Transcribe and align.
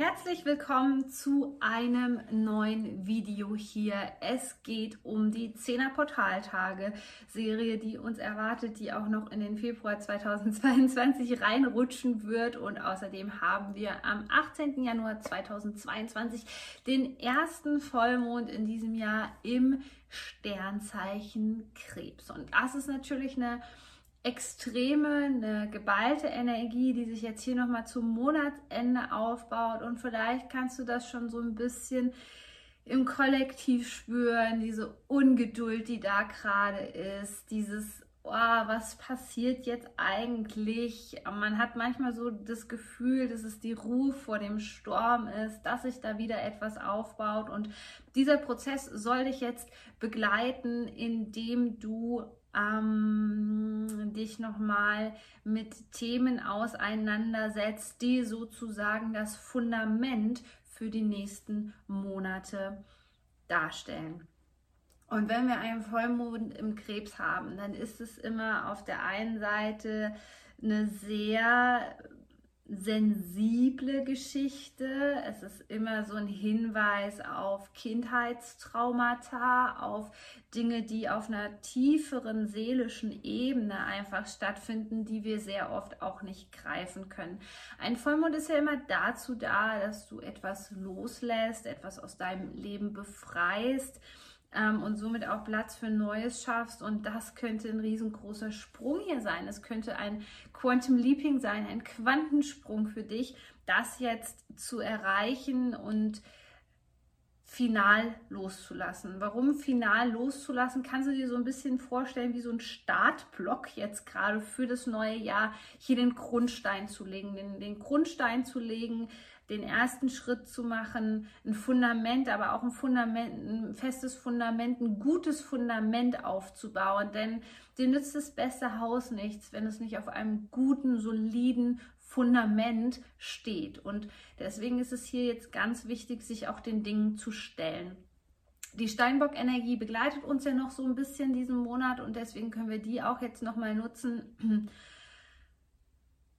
Herzlich 0.00 0.46
willkommen 0.46 1.10
zu 1.10 1.58
einem 1.60 2.22
neuen 2.30 3.06
Video 3.06 3.54
hier. 3.54 4.12
Es 4.22 4.62
geht 4.62 4.96
um 5.02 5.30
die 5.30 5.52
10er 5.52 5.90
Portaltage 5.90 6.94
Serie, 7.28 7.76
die 7.76 7.98
uns 7.98 8.16
erwartet, 8.16 8.80
die 8.80 8.94
auch 8.94 9.08
noch 9.08 9.30
in 9.30 9.40
den 9.40 9.58
Februar 9.58 10.00
2022 10.00 11.38
reinrutschen 11.42 12.26
wird. 12.26 12.56
Und 12.56 12.78
außerdem 12.78 13.42
haben 13.42 13.74
wir 13.74 14.02
am 14.02 14.24
18. 14.30 14.82
Januar 14.82 15.20
2022 15.20 16.46
den 16.86 17.20
ersten 17.20 17.78
Vollmond 17.78 18.48
in 18.48 18.64
diesem 18.64 18.94
Jahr 18.94 19.30
im 19.42 19.82
Sternzeichen 20.08 21.70
Krebs. 21.74 22.30
Und 22.30 22.54
das 22.54 22.74
ist 22.74 22.88
natürlich 22.88 23.36
eine 23.36 23.60
extreme, 24.22 25.24
eine 25.24 25.68
geballte 25.70 26.26
Energie, 26.26 26.92
die 26.92 27.04
sich 27.06 27.22
jetzt 27.22 27.42
hier 27.42 27.54
nochmal 27.54 27.86
zum 27.86 28.08
Monatsende 28.08 29.12
aufbaut. 29.12 29.82
Und 29.82 29.98
vielleicht 29.98 30.50
kannst 30.50 30.78
du 30.78 30.84
das 30.84 31.08
schon 31.08 31.28
so 31.28 31.40
ein 31.40 31.54
bisschen 31.54 32.12
im 32.84 33.04
Kollektiv 33.04 33.88
spüren, 33.90 34.60
diese 34.60 34.94
Ungeduld, 35.06 35.88
die 35.88 36.00
da 36.00 36.24
gerade 36.24 36.80
ist, 36.80 37.50
dieses 37.50 38.02
oh, 38.22 38.30
was 38.30 38.96
passiert 38.96 39.66
jetzt 39.66 39.88
eigentlich? 39.96 41.16
Man 41.24 41.58
hat 41.58 41.76
manchmal 41.76 42.14
so 42.14 42.30
das 42.30 42.68
Gefühl, 42.68 43.28
dass 43.28 43.44
es 43.44 43.60
die 43.60 43.72
Ruhe 43.72 44.12
vor 44.12 44.38
dem 44.38 44.60
Sturm 44.60 45.28
ist, 45.28 45.62
dass 45.62 45.82
sich 45.82 46.00
da 46.00 46.18
wieder 46.18 46.42
etwas 46.42 46.76
aufbaut. 46.76 47.50
Und 47.50 47.70
dieser 48.14 48.36
Prozess 48.36 48.86
soll 48.86 49.24
dich 49.24 49.40
jetzt 49.40 49.68
begleiten, 49.98 50.86
indem 50.88 51.78
du 51.78 52.24
ähm, 52.54 54.12
dich 54.14 54.38
nochmal 54.38 55.14
mit 55.44 55.92
Themen 55.92 56.40
auseinandersetzt, 56.40 58.02
die 58.02 58.22
sozusagen 58.22 59.12
das 59.12 59.36
Fundament 59.36 60.42
für 60.64 60.90
die 60.90 61.02
nächsten 61.02 61.74
Monate 61.86 62.84
darstellen. 63.48 64.26
Und 65.06 65.28
wenn 65.28 65.48
wir 65.48 65.58
einen 65.58 65.82
Vollmond 65.82 66.54
im 66.54 66.76
Krebs 66.76 67.18
haben, 67.18 67.56
dann 67.56 67.74
ist 67.74 68.00
es 68.00 68.16
immer 68.16 68.70
auf 68.70 68.84
der 68.84 69.04
einen 69.04 69.40
Seite 69.40 70.14
eine 70.62 70.86
sehr 70.86 71.96
sensible 72.70 74.04
Geschichte. 74.04 75.22
Es 75.26 75.42
ist 75.42 75.62
immer 75.68 76.04
so 76.04 76.14
ein 76.14 76.28
Hinweis 76.28 77.20
auf 77.20 77.72
Kindheitstraumata, 77.72 79.78
auf 79.80 80.12
Dinge, 80.54 80.82
die 80.82 81.08
auf 81.08 81.28
einer 81.28 81.60
tieferen 81.62 82.46
seelischen 82.46 83.24
Ebene 83.24 83.84
einfach 83.84 84.26
stattfinden, 84.26 85.04
die 85.04 85.24
wir 85.24 85.40
sehr 85.40 85.72
oft 85.72 86.00
auch 86.00 86.22
nicht 86.22 86.52
greifen 86.52 87.08
können. 87.08 87.40
Ein 87.78 87.96
Vollmond 87.96 88.36
ist 88.36 88.48
ja 88.48 88.56
immer 88.56 88.76
dazu 88.88 89.34
da, 89.34 89.80
dass 89.80 90.06
du 90.06 90.20
etwas 90.20 90.70
loslässt, 90.70 91.66
etwas 91.66 91.98
aus 91.98 92.16
deinem 92.16 92.54
Leben 92.54 92.92
befreist 92.92 94.00
ähm, 94.54 94.82
und 94.82 94.96
somit 94.96 95.26
auch 95.26 95.44
Platz 95.44 95.76
für 95.76 95.90
Neues 95.90 96.42
schaffst. 96.42 96.82
Und 96.82 97.04
das 97.06 97.34
könnte 97.34 97.68
ein 97.68 97.80
riesengroßer 97.80 98.52
Sprung 98.52 99.00
hier 99.00 99.20
sein. 99.20 99.46
Es 99.48 99.62
könnte 99.62 99.96
ein 99.96 100.22
Quantum 100.52 100.96
Leaping 100.96 101.38
sein, 101.38 101.66
ein 101.66 101.84
Quantensprung 101.84 102.88
für 102.88 103.02
dich, 103.02 103.36
das 103.66 104.00
jetzt 104.00 104.44
zu 104.58 104.80
erreichen 104.80 105.74
und 105.74 106.22
final 107.44 108.14
loszulassen. 108.28 109.16
Warum 109.18 109.54
final 109.54 110.12
loszulassen? 110.12 110.84
Kannst 110.84 111.08
du 111.08 111.12
dir 111.12 111.28
so 111.28 111.34
ein 111.34 111.42
bisschen 111.42 111.80
vorstellen, 111.80 112.32
wie 112.32 112.40
so 112.40 112.50
ein 112.50 112.60
Startblock 112.60 113.76
jetzt 113.76 114.06
gerade 114.06 114.40
für 114.40 114.68
das 114.68 114.86
neue 114.86 115.16
Jahr 115.16 115.52
hier 115.78 115.96
den 115.96 116.14
Grundstein 116.14 116.86
zu 116.86 117.04
legen, 117.04 117.34
den, 117.34 117.58
den 117.58 117.80
Grundstein 117.80 118.44
zu 118.44 118.60
legen, 118.60 119.08
den 119.50 119.64
ersten 119.64 120.08
Schritt 120.08 120.48
zu 120.48 120.62
machen, 120.62 121.26
ein 121.44 121.54
Fundament, 121.54 122.28
aber 122.28 122.54
auch 122.54 122.62
ein 122.62 122.70
Fundament, 122.70 123.34
ein 123.34 123.74
festes 123.74 124.14
Fundament, 124.14 124.80
ein 124.80 125.00
gutes 125.00 125.40
Fundament 125.40 126.24
aufzubauen. 126.24 127.10
Denn 127.12 127.42
dir 127.76 127.88
nützt 127.88 128.14
das 128.14 128.34
beste 128.34 128.78
Haus 128.78 129.10
nichts, 129.10 129.52
wenn 129.52 129.66
es 129.66 129.80
nicht 129.80 129.98
auf 129.98 130.08
einem 130.08 130.48
guten, 130.50 131.00
soliden 131.00 131.80
Fundament 131.98 133.00
steht. 133.18 133.78
Und 133.78 134.08
deswegen 134.38 134.78
ist 134.78 134.92
es 134.92 135.04
hier 135.04 135.24
jetzt 135.24 135.52
ganz 135.52 135.86
wichtig, 135.88 136.22
sich 136.22 136.48
auch 136.48 136.60
den 136.60 136.82
Dingen 136.82 137.16
zu 137.16 137.32
stellen. 137.32 137.96
Die 138.74 138.88
Steinbock-Energie 138.88 139.76
begleitet 139.76 140.22
uns 140.22 140.44
ja 140.44 140.54
noch 140.54 140.70
so 140.70 140.84
ein 140.84 140.94
bisschen 140.94 141.32
diesen 141.32 141.56
Monat 141.56 141.98
und 141.98 142.14
deswegen 142.14 142.52
können 142.52 142.68
wir 142.68 142.78
die 142.78 143.02
auch 143.02 143.20
jetzt 143.20 143.42
nochmal 143.42 143.74
nutzen, 143.74 144.68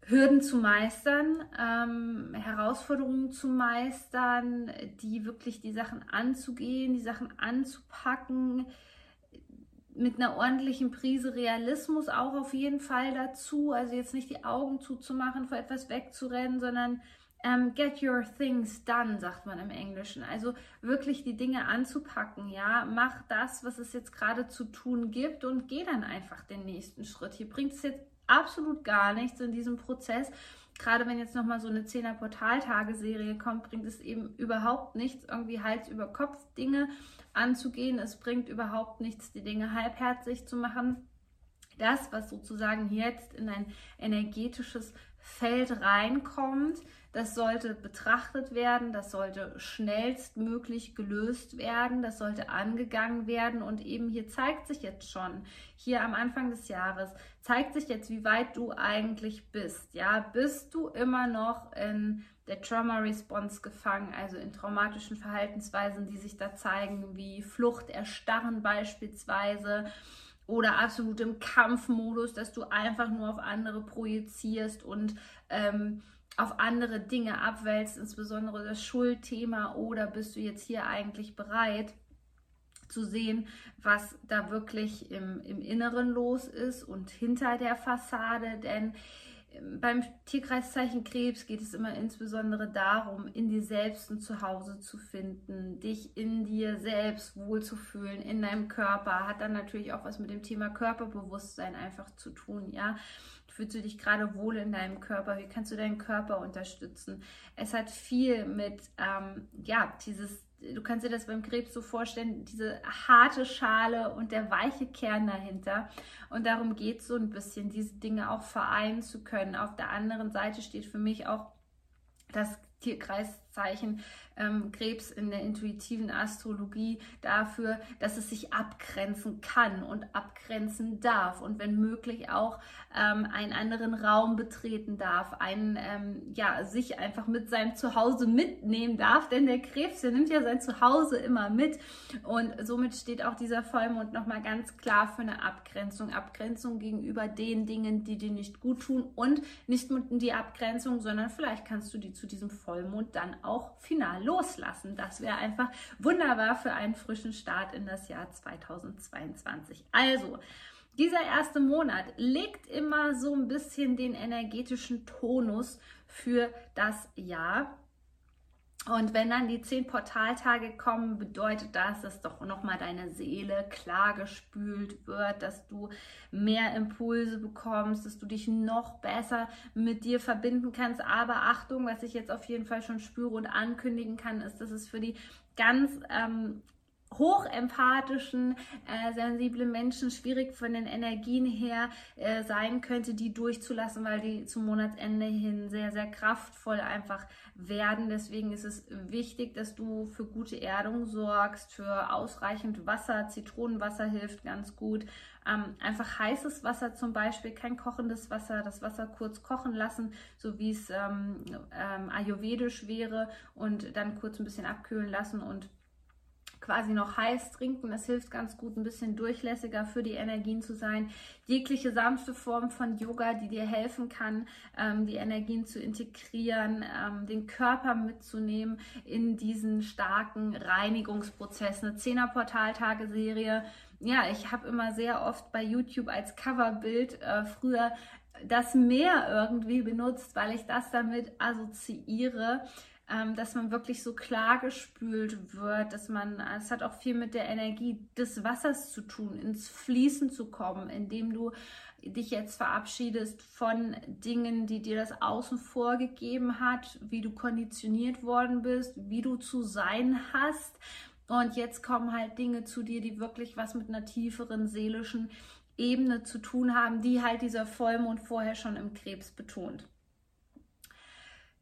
Hürden 0.08 0.42
zu 0.42 0.58
meistern, 0.58 1.44
ähm, 1.60 2.34
Herausforderungen 2.34 3.32
zu 3.32 3.48
meistern, 3.48 4.72
die 5.02 5.26
wirklich 5.26 5.62
die 5.62 5.72
Sachen 5.72 6.04
anzugehen, 6.10 6.94
die 6.94 7.02
Sachen 7.02 7.34
anzupacken, 7.40 8.66
mit 9.94 10.16
einer 10.16 10.38
ordentlichen 10.38 10.92
Prise 10.92 11.36
Realismus 11.36 12.10
auch 12.10 12.34
auf 12.34 12.54
jeden 12.54 12.80
Fall 12.80 13.14
dazu. 13.14 13.72
Also 13.72 13.96
jetzt 13.96 14.14
nicht 14.14 14.30
die 14.30 14.44
Augen 14.44 14.80
zuzumachen, 14.80 15.48
vor 15.48 15.58
etwas 15.58 15.90
wegzurennen, 15.90 16.60
sondern 16.60 17.02
ähm, 17.44 17.74
get 17.74 18.02
your 18.04 18.24
things 18.38 18.84
done, 18.86 19.20
sagt 19.20 19.46
man 19.46 19.60
im 19.60 19.70
Englischen. 19.70 20.24
Also 20.24 20.54
wirklich 20.82 21.24
die 21.24 21.36
Dinge 21.36 21.66
anzupacken, 21.66 22.50
ja. 22.50 22.86
Mach 22.86 23.22
das, 23.28 23.64
was 23.64 23.80
es 23.80 23.94
jetzt 23.94 24.12
gerade 24.12 24.48
zu 24.48 24.66
tun 24.66 25.12
gibt 25.12 25.44
und 25.44 25.68
geh 25.68 25.84
dann 25.84 26.04
einfach 26.04 26.44
den 26.44 26.66
nächsten 26.66 27.04
Schritt. 27.04 27.34
Hier 27.34 27.50
bringt 27.50 27.74
es 27.74 27.82
jetzt 27.82 28.11
absolut 28.32 28.84
gar 28.84 29.14
nichts 29.14 29.40
in 29.42 29.52
diesem 29.52 29.78
Prozess. 29.78 30.32
Gerade 30.80 31.06
wenn 31.06 31.20
jetzt 31.20 31.36
nochmal 31.36 31.60
so 31.60 31.68
eine 31.68 31.82
10er 31.82 32.16
Portaltageserie 32.16 33.38
kommt, 33.38 33.64
bringt 33.64 33.86
es 33.86 34.00
eben 34.00 34.34
überhaupt 34.38 34.96
nichts, 34.96 35.26
irgendwie 35.26 35.62
Hals 35.62 35.90
über 35.90 36.08
Kopf 36.08 36.38
Dinge 36.58 36.90
anzugehen. 37.34 38.00
Es 38.00 38.20
bringt 38.20 38.50
überhaupt 38.50 39.02
nichts, 39.02 39.32
die 39.32 39.44
Dinge 39.44 39.74
halbherzig 39.74 40.48
zu 40.48 40.56
machen. 40.56 41.08
Das, 41.78 42.12
was 42.12 42.30
sozusagen 42.30 42.90
jetzt 42.90 43.34
in 43.34 43.50
ein 43.50 43.66
energetisches 44.00 44.94
Feld 45.18 45.82
reinkommt, 45.82 46.80
das 47.14 47.36
sollte 47.36 47.74
betrachtet 47.74 48.56
werden, 48.56 48.94
das 48.94 49.12
sollte 49.12 49.54
schnellstmöglich 49.58 50.96
gelöst 50.96 51.58
werden, 51.58 52.02
das 52.02 52.18
sollte 52.18 52.50
angegangen 52.50 53.28
werden 53.28 53.62
und 53.62 53.86
eben 53.86 54.10
hier 54.10 54.30
zeigt 54.30 54.68
sich 54.68 54.82
jetzt 54.82 55.12
schon, 55.12 55.44
hier 55.76 56.04
am 56.04 56.14
Anfang 56.14 56.50
des 56.50 56.70
Jahres, 56.70 57.10
zeigt 57.42 57.74
sich 57.74 57.90
jetzt, 57.90 58.10
wie 58.10 58.24
weit 58.24 58.56
du 58.56 58.72
eigentlich 58.72 59.52
bist. 59.52 59.94
Ja, 59.94 60.20
bist 60.20 60.74
du 60.74 60.88
immer 60.88 61.28
noch 61.28 61.74
in 61.74 62.24
der 62.48 62.62
Trauma 62.62 63.00
Response 63.00 63.62
gefangen, 63.62 64.14
also 64.14 64.38
in 64.38 64.54
traumatischen 64.54 65.18
Verhaltensweisen, 65.18 66.06
die 66.06 66.18
sich 66.18 66.38
da 66.38 66.56
zeigen, 66.56 67.16
wie 67.16 67.42
Flucht, 67.42 67.90
Erstarren 67.90 68.62
beispielsweise 68.62 69.86
oder 70.48 70.80
absolut 70.80 71.20
im 71.20 71.40
Kampfmodus, 71.40 72.34
dass 72.34 72.52
du 72.52 72.64
einfach 72.64 73.10
nur 73.10 73.30
auf 73.30 73.40
andere 73.40 73.82
projizierst 73.82 74.84
und 74.84 75.16
ähm, 75.50 76.04
auf 76.38 76.60
andere 76.60 77.00
Dinge 77.00 77.42
abwälzt, 77.42 77.98
insbesondere 77.98 78.64
das 78.64 78.84
Schuldthema, 78.84 79.76
oder 79.76 80.08
bist 80.08 80.36
du 80.36 80.40
jetzt 80.40 80.66
hier 80.66 80.88
eigentlich 80.88 81.36
bereit 81.36 81.94
zu 82.88 83.04
sehen, 83.06 83.48
was 83.78 84.18
da 84.24 84.52
wirklich 84.52 85.12
im, 85.12 85.42
im 85.42 85.62
Inneren 85.62 86.10
los 86.10 86.48
ist 86.48 86.84
und 86.84 87.10
hinter 87.10 87.58
der 87.58 87.76
Fassade, 87.76 88.60
denn 88.62 88.94
ähm, 89.54 89.80
beim 89.80 90.04
Tierkreiszeichen 90.26 91.04
Krebs 91.04 91.46
geht 91.46 91.62
es 91.62 91.74
immer 91.74 91.94
insbesondere 91.94 92.70
darum, 92.70 93.28
in 93.28 93.50
dir 93.50 93.62
selbst 93.62 94.10
ein 94.10 94.20
Zuhause 94.20 94.80
zu 94.80 94.98
finden, 94.98 95.80
dich 95.80 96.16
in 96.16 96.46
dir 96.46 96.80
selbst 96.80 97.36
wohlzufühlen, 97.36 98.22
in 98.22 98.42
deinem 98.42 98.68
Körper. 98.68 99.28
Hat 99.28 99.42
dann 99.42 99.54
natürlich 99.54 99.94
auch 99.94 100.06
was 100.06 100.20
mit 100.20 100.30
dem 100.30 100.44
Thema 100.44 100.70
Körperbewusstsein 100.70 101.76
einfach 101.76 102.16
zu 102.16 102.32
tun, 102.32 102.72
ja. 102.72 102.98
Fühlst 103.52 103.76
du 103.76 103.82
dich 103.82 103.98
gerade 103.98 104.34
wohl 104.36 104.56
in 104.56 104.72
deinem 104.72 105.02
Körper? 105.02 105.38
Wie 105.38 105.48
kannst 105.48 105.72
du 105.72 105.76
deinen 105.76 105.98
Körper 105.98 106.40
unterstützen? 106.40 107.22
Es 107.58 107.74
hat 107.74 107.90
viel 107.90 108.46
mit, 108.46 108.82
ähm, 108.98 109.50
ja, 109.64 109.94
dieses, 110.06 110.46
du 110.62 110.82
kannst 110.82 111.06
dir 111.06 111.10
das 111.10 111.28
beim 111.28 111.42
Krebs 111.42 111.74
so 111.74 111.82
vorstellen, 111.82 112.46
diese 112.46 112.82
harte 112.84 113.46
Schale 113.46 114.14
und 114.14 114.32
der 114.32 114.50
weiche 114.50 114.88
Kern 114.88 115.28
dahinter. 115.28 115.90
Und 116.30 116.46
darum 116.46 116.78
geht 116.78 117.02
es 117.02 117.08
so 117.08 117.18
ein 117.18 117.30
bisschen, 117.30 117.70
diese 117.70 117.96
Dinge 117.96 118.32
auch 118.32 118.44
vereinen 118.44 119.02
zu 119.02 119.22
können. 119.22 119.58
Auf 119.58 119.76
der 119.76 119.90
anderen 119.90 120.32
Seite 120.32 120.62
steht 120.62 120.86
für 120.86 121.00
mich 121.00 121.28
auch 121.28 121.52
das 122.32 122.58
Tierkreis 122.80 123.28
Zeichen 123.52 124.04
ähm, 124.38 124.72
Krebs 124.72 125.12
in 125.12 125.30
der 125.30 125.42
intuitiven 125.42 126.10
Astrologie 126.10 127.00
dafür, 127.22 127.80
dass 128.00 128.18
es 128.18 128.30
sich 128.30 128.54
abgrenzen 128.54 129.42
kann 129.42 129.84
und 129.84 130.06
abgrenzen 130.14 131.00
darf 131.00 131.42
und 131.42 131.60
wenn 131.60 131.80
möglich 131.80 132.30
auch 132.30 132.60
ähm, 132.96 133.28
einen 133.32 133.54
anderen 133.54 133.94
Raum 133.94 134.36
betreten 134.36 134.98
darf, 134.98 135.34
einen, 135.40 135.78
ähm, 135.80 136.22
ja, 136.34 136.64
sich 136.64 137.00
einfach 137.00 137.28
mit 137.28 137.50
seinem 137.50 137.76
Zuhause 137.76 138.28
mitnehmen 138.28 138.98
darf, 138.98 139.30
denn 139.30 139.46
der 139.46 139.60
Krebs, 139.60 140.02
der 140.02 140.12
nimmt 140.12 140.30
ja 140.30 140.42
sein 140.42 140.62
Zuhause 140.62 141.18
immer 141.18 141.50
mit 141.50 141.80
und 142.24 142.54
somit 142.66 142.96
steht 142.96 143.24
auch 143.24 143.36
dieser 143.36 143.64
Vollmond 143.64 144.14
nochmal 144.14 144.42
ganz 144.42 144.78
klar 144.78 145.08
für 145.08 145.22
eine 145.22 145.44
Abgrenzung. 145.44 146.12
Abgrenzung 146.12 146.80
gegenüber 146.80 147.28
den 147.28 147.66
Dingen, 147.66 148.04
die 148.04 148.18
dir 148.18 148.32
nicht 148.32 148.60
gut 148.60 148.82
tun 148.82 149.10
und 149.16 149.42
nicht 149.68 149.90
nur 149.90 150.02
die 150.10 150.34
Abgrenzung, 150.34 151.00
sondern 151.00 151.30
vielleicht 151.30 151.66
kannst 151.66 151.94
du 151.94 151.98
die 151.98 152.14
zu 152.14 152.28
diesem 152.28 152.50
Vollmond 152.50 153.16
dann 153.16 153.36
auch 153.44 153.78
final 153.80 154.24
loslassen. 154.24 154.96
Das 154.96 155.22
wäre 155.22 155.38
einfach 155.38 155.70
wunderbar 156.00 156.56
für 156.56 156.74
einen 156.74 156.96
frischen 156.96 157.34
Start 157.34 157.74
in 157.74 157.86
das 157.86 158.08
Jahr 158.08 158.32
2022. 158.32 159.84
Also, 159.92 160.40
dieser 160.98 161.22
erste 161.22 161.60
Monat 161.60 162.06
legt 162.18 162.68
immer 162.68 163.16
so 163.16 163.34
ein 163.34 163.48
bisschen 163.48 163.96
den 163.96 164.14
energetischen 164.14 165.06
Tonus 165.06 165.80
für 166.06 166.54
das 166.76 167.08
Jahr. 167.16 167.78
Und 168.90 169.14
wenn 169.14 169.30
dann 169.30 169.48
die 169.48 169.62
zehn 169.62 169.86
Portaltage 169.86 170.76
kommen, 170.76 171.20
bedeutet 171.20 171.76
das, 171.76 172.02
dass 172.02 172.20
doch 172.22 172.42
nochmal 172.42 172.80
deine 172.80 173.12
Seele 173.12 173.68
klar 173.70 174.16
gespült 174.16 175.06
wird, 175.06 175.44
dass 175.44 175.68
du 175.68 175.90
mehr 176.32 176.76
Impulse 176.76 177.38
bekommst, 177.38 178.08
dass 178.08 178.18
du 178.18 178.26
dich 178.26 178.48
noch 178.48 179.00
besser 179.00 179.50
mit 179.76 180.04
dir 180.04 180.20
verbinden 180.20 180.72
kannst. 180.72 181.00
Aber 181.00 181.36
Achtung, 181.36 181.86
was 181.86 182.02
ich 182.02 182.14
jetzt 182.14 182.32
auf 182.32 182.46
jeden 182.46 182.66
Fall 182.66 182.82
schon 182.82 183.00
spüre 183.00 183.36
und 183.36 183.46
ankündigen 183.46 184.18
kann, 184.18 184.42
ist, 184.42 184.60
dass 184.60 184.72
es 184.72 184.88
für 184.88 185.00
die 185.00 185.16
ganz 185.56 185.92
ähm, 186.10 186.64
hochempathischen, 187.18 188.56
äh, 188.88 189.14
sensiblen 189.14 189.72
Menschen 189.72 190.12
schwierig 190.12 190.56
von 190.56 190.74
den 190.74 190.86
Energien 190.86 191.46
her 191.46 191.90
äh, 192.16 192.44
sein 192.44 192.82
könnte, 192.82 193.14
die 193.14 193.34
durchzulassen, 193.34 194.04
weil 194.04 194.22
die 194.22 194.46
zum 194.46 194.66
Monatsende 194.66 195.26
hin 195.26 195.70
sehr, 195.70 195.92
sehr 195.92 196.08
kraftvoll 196.08 196.80
einfach 196.80 197.26
werden. 197.56 198.10
Deswegen 198.10 198.52
ist 198.52 198.64
es 198.64 198.86
wichtig, 198.90 199.54
dass 199.54 199.76
du 199.76 200.08
für 200.08 200.26
gute 200.26 200.62
Erdung 200.62 201.06
sorgst, 201.06 201.74
für 201.74 202.14
ausreichend 202.14 202.86
Wasser. 202.86 203.28
Zitronenwasser 203.28 204.06
hilft 204.06 204.44
ganz 204.44 204.76
gut. 204.76 205.06
Ähm, 205.46 205.76
einfach 205.80 206.20
heißes 206.20 206.64
Wasser 206.64 206.94
zum 206.94 207.14
Beispiel, 207.14 207.52
kein 207.52 207.76
kochendes 207.76 208.30
Wasser, 208.30 208.62
das 208.62 208.82
Wasser 208.82 209.08
kurz 209.08 209.42
kochen 209.42 209.74
lassen, 209.74 210.14
so 210.38 210.60
wie 210.60 210.72
es 210.72 210.90
ähm, 210.90 211.44
ähm, 211.74 212.10
ayurvedisch 212.10 212.88
wäre 212.88 213.28
und 213.56 213.96
dann 213.98 214.20
kurz 214.20 214.40
ein 214.40 214.46
bisschen 214.46 214.66
abkühlen 214.66 215.10
lassen 215.10 215.42
und 215.42 215.68
quasi 216.62 216.94
noch 216.94 217.18
heiß 217.18 217.52
trinken. 217.52 217.90
Das 217.90 218.06
hilft 218.06 218.32
ganz 218.32 218.56
gut, 218.56 218.78
ein 218.78 218.84
bisschen 218.84 219.16
durchlässiger 219.16 219.86
für 219.86 220.04
die 220.04 220.14
Energien 220.14 220.62
zu 220.62 220.76
sein. 220.76 221.10
Jegliche 221.48 221.92
sanfte 221.92 222.34
Form 222.34 222.70
von 222.70 222.98
Yoga, 222.98 223.34
die 223.34 223.50
dir 223.50 223.66
helfen 223.66 224.08
kann, 224.08 224.48
ähm, 224.78 225.06
die 225.06 225.16
Energien 225.16 225.66
zu 225.66 225.80
integrieren, 225.80 226.84
ähm, 226.84 227.26
den 227.26 227.48
Körper 227.48 227.96
mitzunehmen 227.96 228.80
in 229.04 229.36
diesen 229.36 229.82
starken 229.82 230.56
Reinigungsprozess. 230.56 231.84
Eine 231.84 231.96
Zehner-Portaltage-Serie. 231.96 233.66
Ja, 234.00 234.30
ich 234.32 234.52
habe 234.52 234.68
immer 234.68 234.94
sehr 234.94 235.26
oft 235.26 235.52
bei 235.52 235.64
YouTube 235.64 236.08
als 236.08 236.36
Coverbild 236.36 237.22
äh, 237.22 237.46
früher 237.46 237.92
das 238.48 238.74
Meer 238.76 239.28
irgendwie 239.30 239.82
benutzt, 239.82 240.36
weil 240.36 240.56
ich 240.56 240.66
das 240.66 240.90
damit 240.92 241.32
assoziiere 241.40 242.62
ähm, 243.12 243.36
dass 243.36 243.56
man 243.56 243.72
wirklich 243.72 244.04
so 244.04 244.14
klar 244.14 244.60
gespült 244.60 245.54
wird, 245.54 245.94
dass 245.94 246.10
man, 246.10 246.40
es 246.58 246.72
hat 246.72 246.84
auch 246.84 246.94
viel 246.94 247.14
mit 247.14 247.34
der 247.34 247.50
Energie 247.50 248.00
des 248.18 248.44
Wassers 248.44 248.92
zu 248.92 249.02
tun, 249.02 249.40
ins 249.40 249.68
Fließen 249.68 250.32
zu 250.32 250.50
kommen, 250.50 250.90
indem 250.90 251.34
du 251.34 251.52
dich 252.04 252.32
jetzt 252.32 252.58
verabschiedest 252.58 253.42
von 253.42 253.96
Dingen, 254.08 254.66
die 254.66 254.82
dir 254.82 254.96
das 254.96 255.22
Außen 255.22 255.58
vorgegeben 255.58 256.60
hat, 256.60 257.00
wie 257.02 257.22
du 257.22 257.32
konditioniert 257.32 258.24
worden 258.24 258.62
bist, 258.62 258.94
wie 258.96 259.22
du 259.22 259.36
zu 259.36 259.62
sein 259.62 260.20
hast. 260.34 260.80
Und 261.28 261.56
jetzt 261.56 261.84
kommen 261.84 262.12
halt 262.12 262.38
Dinge 262.38 262.64
zu 262.64 262.84
dir, 262.84 263.02
die 263.02 263.20
wirklich 263.20 263.56
was 263.56 263.76
mit 263.76 263.90
einer 263.90 264.06
tieferen 264.06 264.68
seelischen 264.68 265.30
Ebene 265.78 266.24
zu 266.24 266.40
tun 266.40 266.76
haben, 266.76 267.02
die 267.02 267.22
halt 267.22 267.42
dieser 267.42 267.66
Vollmond 267.66 268.22
vorher 268.22 268.56
schon 268.56 268.76
im 268.76 268.94
Krebs 268.94 269.32
betont. 269.32 269.88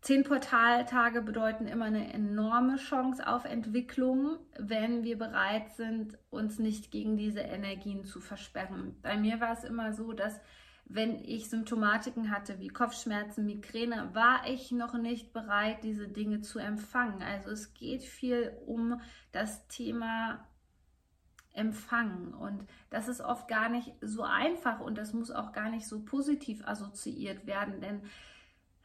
Zehn 0.01 0.23
Portaltage 0.23 1.21
bedeuten 1.21 1.67
immer 1.67 1.85
eine 1.85 2.13
enorme 2.13 2.77
Chance 2.77 3.27
auf 3.27 3.43
Entwicklung, 3.43 4.37
wenn 4.57 5.03
wir 5.03 5.17
bereit 5.17 5.71
sind, 5.71 6.17
uns 6.29 6.57
nicht 6.57 6.89
gegen 6.89 7.17
diese 7.17 7.41
Energien 7.41 8.05
zu 8.05 8.21
versperren. 8.21 8.95
Bei 9.01 9.17
mir 9.17 9.41
war 9.41 9.51
es 9.51 9.65
immer 9.65 9.91
so, 9.91 10.13
dass 10.13 10.39
wenn 10.85 11.23
ich 11.23 11.49
Symptomatiken 11.49 12.31
hatte 12.31 12.59
wie 12.59 12.69
Kopfschmerzen, 12.69 13.45
Migräne, 13.45 14.09
war 14.13 14.47
ich 14.47 14.71
noch 14.71 14.93
nicht 14.93 15.33
bereit, 15.33 15.83
diese 15.83 16.07
Dinge 16.07 16.41
zu 16.41 16.59
empfangen. 16.59 17.21
Also 17.21 17.51
es 17.51 17.73
geht 17.73 18.01
viel 18.01 18.57
um 18.65 18.99
das 19.31 19.67
Thema 19.67 20.47
Empfangen 21.51 22.33
und 22.33 22.65
das 22.89 23.07
ist 23.07 23.21
oft 23.21 23.47
gar 23.47 23.69
nicht 23.69 23.93
so 24.01 24.23
einfach 24.23 24.79
und 24.79 24.97
das 24.97 25.13
muss 25.13 25.29
auch 25.29 25.51
gar 25.51 25.69
nicht 25.69 25.87
so 25.87 26.05
positiv 26.05 26.65
assoziiert 26.65 27.45
werden, 27.47 27.81
denn 27.81 28.01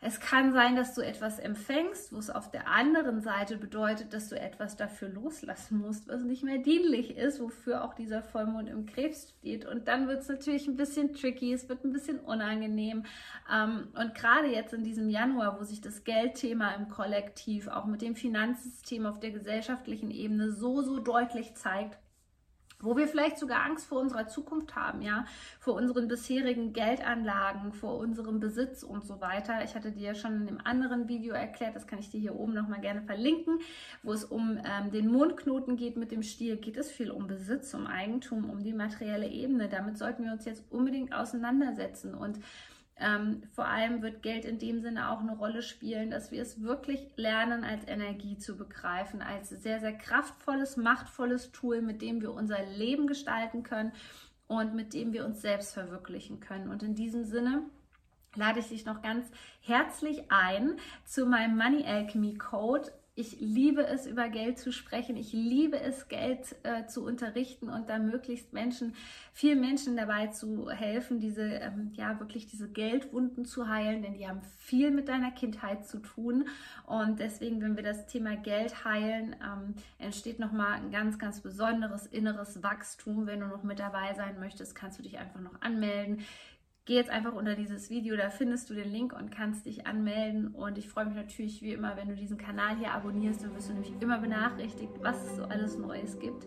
es 0.06 0.20
kann 0.20 0.52
sein, 0.52 0.76
dass 0.76 0.94
du 0.94 1.00
etwas 1.00 1.38
empfängst, 1.38 2.12
wo 2.12 2.18
es 2.18 2.28
auf 2.28 2.50
der 2.50 2.68
anderen 2.68 3.22
Seite 3.22 3.56
bedeutet, 3.56 4.12
dass 4.12 4.28
du 4.28 4.38
etwas 4.38 4.76
dafür 4.76 5.08
loslassen 5.08 5.78
musst, 5.78 6.08
was 6.08 6.22
nicht 6.24 6.44
mehr 6.44 6.58
dienlich 6.58 7.16
ist, 7.16 7.40
wofür 7.40 7.82
auch 7.82 7.94
dieser 7.94 8.22
Vollmond 8.22 8.68
im 8.68 8.84
Krebs 8.84 9.30
steht. 9.30 9.64
Und 9.64 9.88
dann 9.88 10.06
wird 10.06 10.20
es 10.20 10.28
natürlich 10.28 10.68
ein 10.68 10.76
bisschen 10.76 11.14
tricky, 11.14 11.54
es 11.54 11.70
wird 11.70 11.84
ein 11.84 11.92
bisschen 11.92 12.20
unangenehm. 12.20 13.04
Ähm, 13.50 13.88
und 13.98 14.14
gerade 14.14 14.48
jetzt 14.48 14.74
in 14.74 14.84
diesem 14.84 15.08
Januar, 15.08 15.58
wo 15.58 15.64
sich 15.64 15.80
das 15.80 16.04
Geldthema 16.04 16.74
im 16.74 16.90
Kollektiv, 16.90 17.68
auch 17.68 17.86
mit 17.86 18.02
dem 18.02 18.14
Finanzsystem 18.14 19.06
auf 19.06 19.20
der 19.20 19.30
gesellschaftlichen 19.30 20.10
Ebene 20.10 20.52
so, 20.52 20.82
so 20.82 20.98
deutlich 20.98 21.54
zeigt, 21.54 21.98
wo 22.80 22.96
wir 22.96 23.08
vielleicht 23.08 23.38
sogar 23.38 23.64
Angst 23.64 23.86
vor 23.86 24.00
unserer 24.00 24.26
Zukunft 24.26 24.76
haben, 24.76 25.02
ja, 25.02 25.24
vor 25.58 25.74
unseren 25.74 26.08
bisherigen 26.08 26.72
Geldanlagen, 26.72 27.72
vor 27.72 27.98
unserem 27.98 28.40
Besitz 28.40 28.82
und 28.82 29.04
so 29.04 29.20
weiter. 29.20 29.64
Ich 29.64 29.74
hatte 29.74 29.92
dir 29.92 30.08
ja 30.08 30.14
schon 30.14 30.42
in 30.42 30.48
einem 30.48 30.60
anderen 30.64 31.08
Video 31.08 31.34
erklärt, 31.34 31.76
das 31.76 31.86
kann 31.86 31.98
ich 31.98 32.10
dir 32.10 32.20
hier 32.20 32.34
oben 32.34 32.54
nochmal 32.54 32.80
gerne 32.80 33.02
verlinken, 33.02 33.58
wo 34.02 34.12
es 34.12 34.24
um 34.24 34.58
ähm, 34.64 34.90
den 34.90 35.10
Mondknoten 35.10 35.76
geht 35.76 35.96
mit 35.96 36.10
dem 36.10 36.22
Stier, 36.22 36.56
geht 36.56 36.76
es 36.76 36.90
viel 36.90 37.10
um 37.10 37.26
Besitz, 37.26 37.74
um 37.74 37.86
Eigentum, 37.86 38.50
um 38.50 38.62
die 38.62 38.72
materielle 38.72 39.28
Ebene. 39.28 39.68
Damit 39.68 39.98
sollten 39.98 40.24
wir 40.24 40.32
uns 40.32 40.44
jetzt 40.44 40.64
unbedingt 40.70 41.14
auseinandersetzen 41.14 42.14
und 42.14 42.38
ähm, 42.96 43.42
vor 43.52 43.66
allem 43.66 44.02
wird 44.02 44.22
Geld 44.22 44.44
in 44.44 44.58
dem 44.58 44.80
Sinne 44.80 45.10
auch 45.10 45.20
eine 45.20 45.36
Rolle 45.36 45.62
spielen, 45.62 46.10
dass 46.10 46.30
wir 46.30 46.40
es 46.40 46.62
wirklich 46.62 47.08
lernen, 47.16 47.64
als 47.64 47.86
Energie 47.88 48.38
zu 48.38 48.56
begreifen, 48.56 49.20
als 49.20 49.48
sehr, 49.48 49.80
sehr 49.80 49.92
kraftvolles, 49.92 50.76
machtvolles 50.76 51.50
Tool, 51.50 51.82
mit 51.82 52.02
dem 52.02 52.20
wir 52.20 52.32
unser 52.32 52.62
Leben 52.64 53.06
gestalten 53.06 53.64
können 53.64 53.92
und 54.46 54.74
mit 54.74 54.94
dem 54.94 55.12
wir 55.12 55.24
uns 55.24 55.40
selbst 55.40 55.74
verwirklichen 55.74 56.38
können. 56.38 56.68
Und 56.68 56.82
in 56.84 56.94
diesem 56.94 57.24
Sinne 57.24 57.62
lade 58.36 58.60
ich 58.60 58.68
dich 58.68 58.84
noch 58.84 59.02
ganz 59.02 59.28
herzlich 59.60 60.30
ein 60.30 60.76
zu 61.04 61.26
meinem 61.26 61.56
Money 61.56 61.84
Alchemy 61.84 62.34
Code 62.34 62.92
ich 63.16 63.40
liebe 63.40 63.86
es, 63.86 64.06
über 64.06 64.28
Geld 64.28 64.58
zu 64.58 64.72
sprechen. 64.72 65.16
Ich 65.16 65.32
liebe 65.32 65.80
es, 65.80 66.08
Geld 66.08 66.56
äh, 66.64 66.86
zu 66.86 67.04
unterrichten 67.04 67.68
und 67.68 67.88
da 67.88 67.98
möglichst 67.98 68.52
Menschen, 68.52 68.94
vielen 69.32 69.60
Menschen 69.60 69.96
dabei 69.96 70.28
zu 70.28 70.68
helfen, 70.68 71.20
diese, 71.20 71.42
ähm, 71.42 71.92
ja, 71.94 72.18
wirklich 72.18 72.46
diese 72.46 72.68
Geldwunden 72.68 73.44
zu 73.44 73.68
heilen, 73.68 74.02
denn 74.02 74.14
die 74.14 74.26
haben 74.26 74.42
viel 74.58 74.90
mit 74.90 75.08
deiner 75.08 75.30
Kindheit 75.30 75.86
zu 75.86 76.00
tun. 76.00 76.48
Und 76.86 77.20
deswegen, 77.20 77.60
wenn 77.62 77.76
wir 77.76 77.84
das 77.84 78.06
Thema 78.06 78.36
Geld 78.36 78.84
heilen, 78.84 79.36
ähm, 79.42 79.74
entsteht 79.98 80.40
nochmal 80.40 80.72
ein 80.72 80.90
ganz, 80.90 81.16
ganz 81.16 81.40
besonderes 81.40 82.06
inneres 82.06 82.64
Wachstum. 82.64 83.26
Wenn 83.26 83.40
du 83.40 83.46
noch 83.46 83.62
mit 83.62 83.78
dabei 83.78 84.12
sein 84.14 84.40
möchtest, 84.40 84.74
kannst 84.74 84.98
du 84.98 85.04
dich 85.04 85.18
einfach 85.18 85.40
noch 85.40 85.62
anmelden. 85.62 86.24
Geh 86.86 86.96
jetzt 86.96 87.08
einfach 87.08 87.32
unter 87.32 87.54
dieses 87.54 87.88
Video, 87.88 88.14
da 88.14 88.28
findest 88.28 88.68
du 88.68 88.74
den 88.74 88.92
Link 88.92 89.14
und 89.18 89.30
kannst 89.30 89.64
dich 89.64 89.86
anmelden. 89.86 90.48
Und 90.48 90.76
ich 90.76 90.86
freue 90.86 91.06
mich 91.06 91.14
natürlich 91.14 91.62
wie 91.62 91.72
immer, 91.72 91.96
wenn 91.96 92.08
du 92.08 92.14
diesen 92.14 92.36
Kanal 92.36 92.76
hier 92.76 92.92
abonnierst, 92.92 93.42
dann 93.42 93.54
wirst 93.54 93.70
du 93.70 93.72
nämlich 93.72 93.94
immer 94.00 94.18
benachrichtigt, 94.18 94.92
was 95.00 95.16
es 95.24 95.36
so 95.36 95.44
alles 95.44 95.78
Neues 95.78 96.18
gibt. 96.18 96.46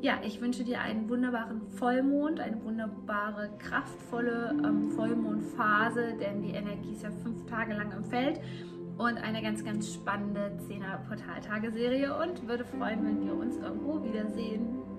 Ja, 0.00 0.18
ich 0.24 0.40
wünsche 0.40 0.64
dir 0.64 0.80
einen 0.80 1.10
wunderbaren 1.10 1.60
Vollmond, 1.60 2.40
eine 2.40 2.62
wunderbare, 2.64 3.50
kraftvolle 3.58 4.56
ähm, 4.64 4.90
Vollmondphase, 4.92 6.14
denn 6.18 6.40
die 6.40 6.52
Energie 6.52 6.92
ist 6.92 7.02
ja 7.02 7.10
fünf 7.10 7.44
Tage 7.44 7.74
lang 7.74 7.92
im 7.92 8.04
Feld 8.04 8.40
und 8.96 9.18
eine 9.18 9.42
ganz, 9.42 9.62
ganz 9.62 9.92
spannende 9.92 10.58
10er 10.70 11.06
Portaltageserie 11.06 12.16
und 12.16 12.48
würde 12.48 12.64
freuen, 12.64 13.04
wenn 13.04 13.26
wir 13.26 13.34
uns 13.34 13.58
irgendwo 13.58 14.02
wiedersehen. 14.02 14.95